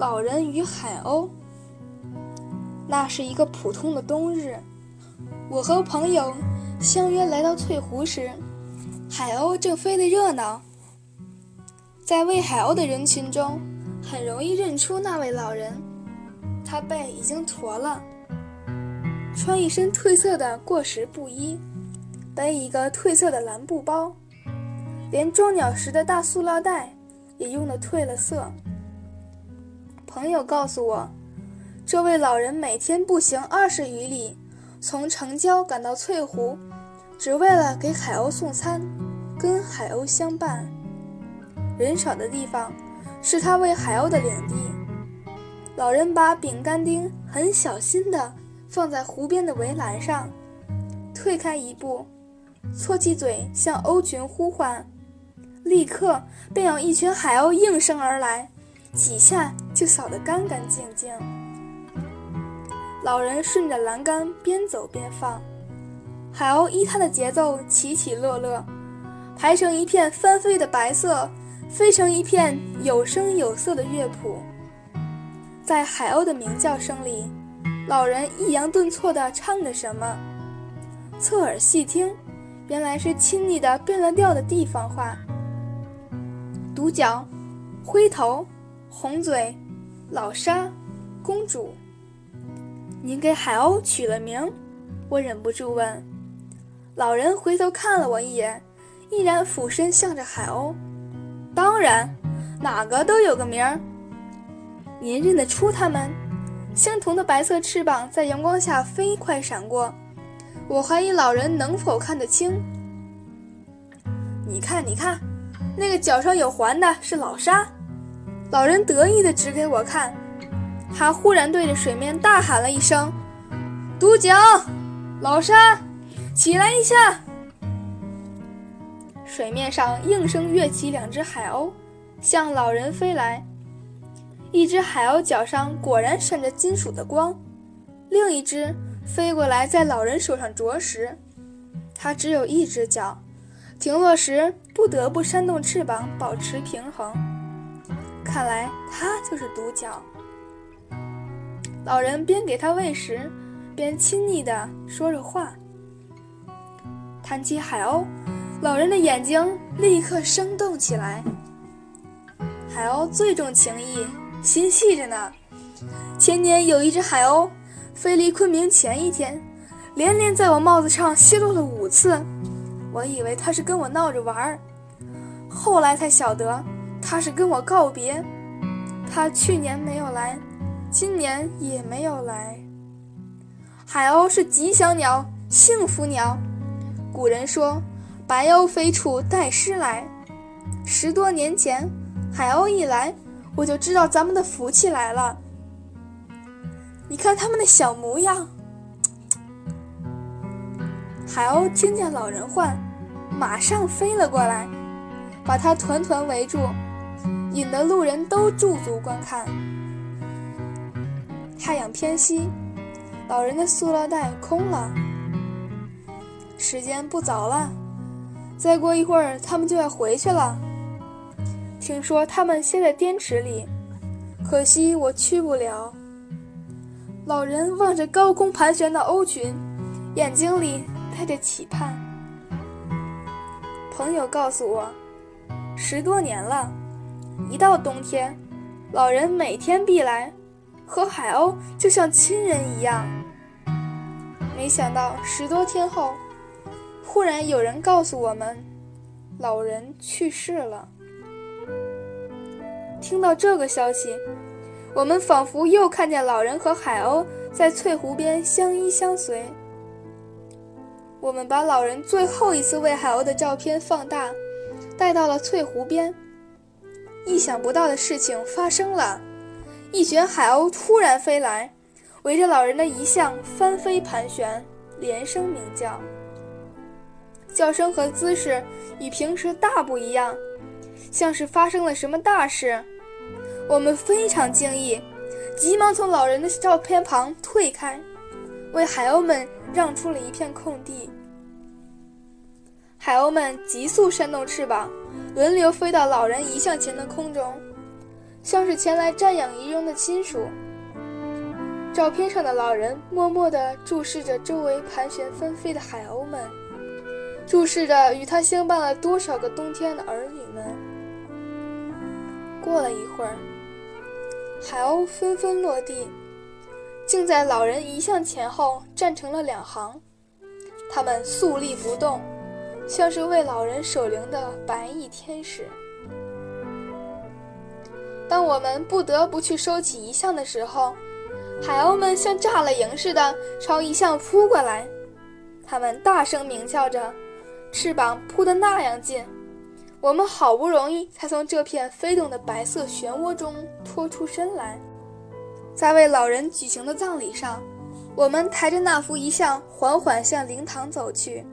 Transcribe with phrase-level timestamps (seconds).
[0.00, 1.28] 老人与海鸥。
[2.88, 4.56] 那是一个普通的冬日，
[5.50, 6.34] 我和朋友
[6.80, 8.30] 相约来到翠湖时，
[9.10, 10.62] 海鸥正飞得热闹。
[12.02, 13.60] 在喂海鸥的人群中，
[14.02, 15.70] 很容易认出那位老人。
[16.64, 18.02] 他背已经驼了，
[19.36, 21.60] 穿一身褪色的过时布衣，
[22.34, 24.16] 背一个褪色的蓝布包，
[25.10, 26.90] 连装鸟食的大塑料袋
[27.36, 28.50] 也用得褪了色。
[30.12, 31.08] 朋友告诉我，
[31.86, 34.36] 这位老人每天步行二十余里，
[34.80, 36.58] 从城郊赶到翠湖，
[37.16, 38.82] 只为了给海鸥送餐，
[39.38, 40.68] 跟海鸥相伴。
[41.78, 42.72] 人少的地方，
[43.22, 44.56] 是他喂海鸥的领地。
[45.76, 48.34] 老人把饼干丁很小心地
[48.68, 50.28] 放在湖边的围栏上，
[51.14, 52.04] 退开一步，
[52.76, 54.84] 搓起嘴向鸥群呼唤，
[55.62, 56.20] 立刻
[56.52, 58.50] 便有一群海鸥应声而来。
[58.92, 61.10] 几下就扫得干干净净。
[63.02, 65.40] 老人顺着栏杆边走边放，
[66.32, 68.64] 海鸥依他的节奏起起落落，
[69.36, 71.28] 排成一片翻飞的白色，
[71.68, 74.42] 飞成一片有声有色的乐谱。
[75.62, 77.24] 在海鸥的鸣叫声里，
[77.86, 80.16] 老人抑扬顿挫地唱着什么。
[81.18, 82.14] 侧耳细听，
[82.68, 85.16] 原来是亲昵的变了调的地方话。
[86.74, 87.26] 独角，
[87.84, 88.44] 灰头。
[88.92, 89.56] 红嘴，
[90.10, 90.68] 老沙，
[91.22, 91.72] 公主。
[93.00, 94.52] 您给海鸥取了名？
[95.08, 96.04] 我忍不住问。
[96.96, 98.60] 老人回头看了我一眼，
[99.08, 100.74] 依然俯身向着海鸥。
[101.54, 102.12] 当然，
[102.60, 103.80] 哪个都有个名儿。
[105.00, 106.10] 您认得出它们？
[106.74, 109.94] 相同的白色翅膀在阳光下飞快闪过，
[110.68, 112.60] 我怀疑老人能否看得清。
[114.46, 115.18] 你看，你看，
[115.76, 117.66] 那个脚上有环的是老沙。
[118.50, 120.12] 老人得意地指给我看，
[120.96, 123.12] 他忽然对着水面大喊了一声
[123.98, 124.34] ：“独角，
[125.20, 125.80] 老沙，
[126.34, 127.20] 起来一下！”
[129.24, 131.70] 水面上应声跃起两只海鸥，
[132.20, 133.44] 向老人飞来。
[134.50, 137.32] 一只海鸥脚上果然闪着金属的光，
[138.08, 138.74] 另一只
[139.06, 141.16] 飞过来在老人手上啄食。
[141.94, 143.16] 它只有一只脚，
[143.78, 147.29] 停落时不得不扇动翅膀保持平衡。
[148.32, 150.00] 看来他就是独角。
[151.84, 153.28] 老人边给他喂食，
[153.74, 155.52] 边亲昵地说着话。
[157.24, 158.04] 谈起海鸥，
[158.62, 161.24] 老人的眼睛立刻生动起来。
[162.72, 164.06] 海鸥最重情义，
[164.44, 165.32] 心细着呢。
[166.16, 167.50] 前年有一只海鸥，
[167.94, 169.42] 飞离昆明前一天，
[169.96, 172.24] 连连在我帽子上奚落了五次。
[172.92, 174.58] 我以为它是跟我闹着玩儿，
[175.50, 176.62] 后来才晓得。
[177.10, 178.24] 他是跟我告别，
[179.12, 180.38] 他去年没有来，
[180.92, 182.56] 今年也没有来。
[183.84, 186.38] 海鸥是吉祥鸟，幸福鸟。
[187.12, 187.82] 古人说
[188.28, 190.06] ：“白鸥飞处带诗来。”
[190.86, 191.90] 十多年前，
[192.32, 193.12] 海鸥一来，
[193.56, 195.36] 我就知道咱们的福气来了。
[197.08, 198.46] 你看它们的小模样。
[201.26, 202.78] 海鸥听见老人唤，
[203.36, 204.68] 马上飞了过来，
[205.44, 206.60] 把它团团围住。
[207.52, 209.46] 引得路人都驻足观看。
[211.58, 212.48] 太阳偏西，
[213.28, 214.90] 老人的塑料袋空了。
[216.56, 217.70] 时间不早了，
[218.56, 220.56] 再过一会儿他们就要回去了。
[221.80, 223.66] 听说他们歇在滇池里，
[224.48, 225.92] 可惜我去不了。
[227.26, 229.54] 老人望着高空盘旋的鸥群，
[230.14, 230.84] 眼睛里
[231.16, 231.98] 带着期盼。
[233.92, 234.88] 朋友告诉我，
[235.76, 236.70] 十多年了。
[237.48, 238.36] 一到冬天，
[238.92, 240.32] 老人每天必来，
[240.86, 243.06] 和海鸥就像亲人一样。
[244.56, 246.12] 没想到十多天后，
[247.04, 248.62] 忽然有人告诉我们，
[249.38, 250.88] 老人去世了。
[253.00, 254.14] 听到这个消息，
[254.94, 259.44] 我们仿佛又看见老人和海鸥在翠湖边相依相随。
[261.20, 264.30] 我们把老人最后一次喂海鸥的照片放大，
[264.98, 266.14] 带到了翠湖边。
[267.26, 269.20] 意想不到的事情发生了，
[269.92, 271.72] 一群海鸥突然飞来，
[272.22, 274.64] 围着老人的遗像翻飞盘旋，
[274.98, 276.00] 连声鸣叫。
[277.52, 278.62] 叫声和姿势
[279.00, 280.34] 与平时大不一样，
[281.10, 282.82] 像是发生了什么大事。
[283.68, 285.00] 我们非常惊异，
[285.56, 288.00] 急忙从老人的照片旁退开，
[288.72, 291.10] 为海鸥们让出了一片空地。
[293.02, 294.90] 海鸥们急速扇动翅膀。
[295.34, 297.54] 轮流飞到老人遗像前的空中，
[298.42, 300.40] 像是前来瞻仰遗容的亲属。
[301.94, 306.46] 照片上的老人默默地注视着周围盘旋纷飞的海鸥们，
[307.46, 310.64] 注视着与他相伴了多少个冬天的儿女们。
[312.60, 313.34] 过了一会儿，
[314.62, 316.06] 海鸥纷纷落地，
[317.06, 319.98] 竟在老人遗像前后站成了两行。
[320.92, 322.20] 他们肃立不动，
[322.90, 325.64] 像是为老人守灵的白衣天使。
[328.28, 330.92] 当我们不得不去收起遗像的时候，
[331.62, 334.88] 海鸥们像炸了营似的朝遗像扑过来，
[335.64, 337.14] 它们大声鸣叫着，
[337.70, 339.24] 翅膀扑得那样近，
[340.00, 343.54] 我们好不容易才从这片飞动的白色漩涡中
[343.84, 344.76] 脱出身来。
[345.76, 347.62] 在为老人举行的葬礼上，
[348.16, 351.46] 我们抬着那幅遗像缓缓向灵堂走去。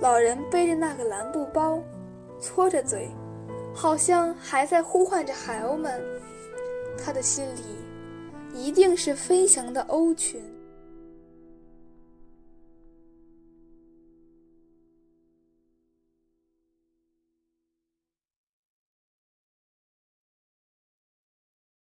[0.00, 1.82] 老人背着那个蓝布包，
[2.40, 3.10] 搓着嘴，
[3.74, 6.02] 好像还在呼唤着海鸥们。
[7.02, 7.60] 他的心里。
[8.54, 10.42] 一定是飞翔的鸥群。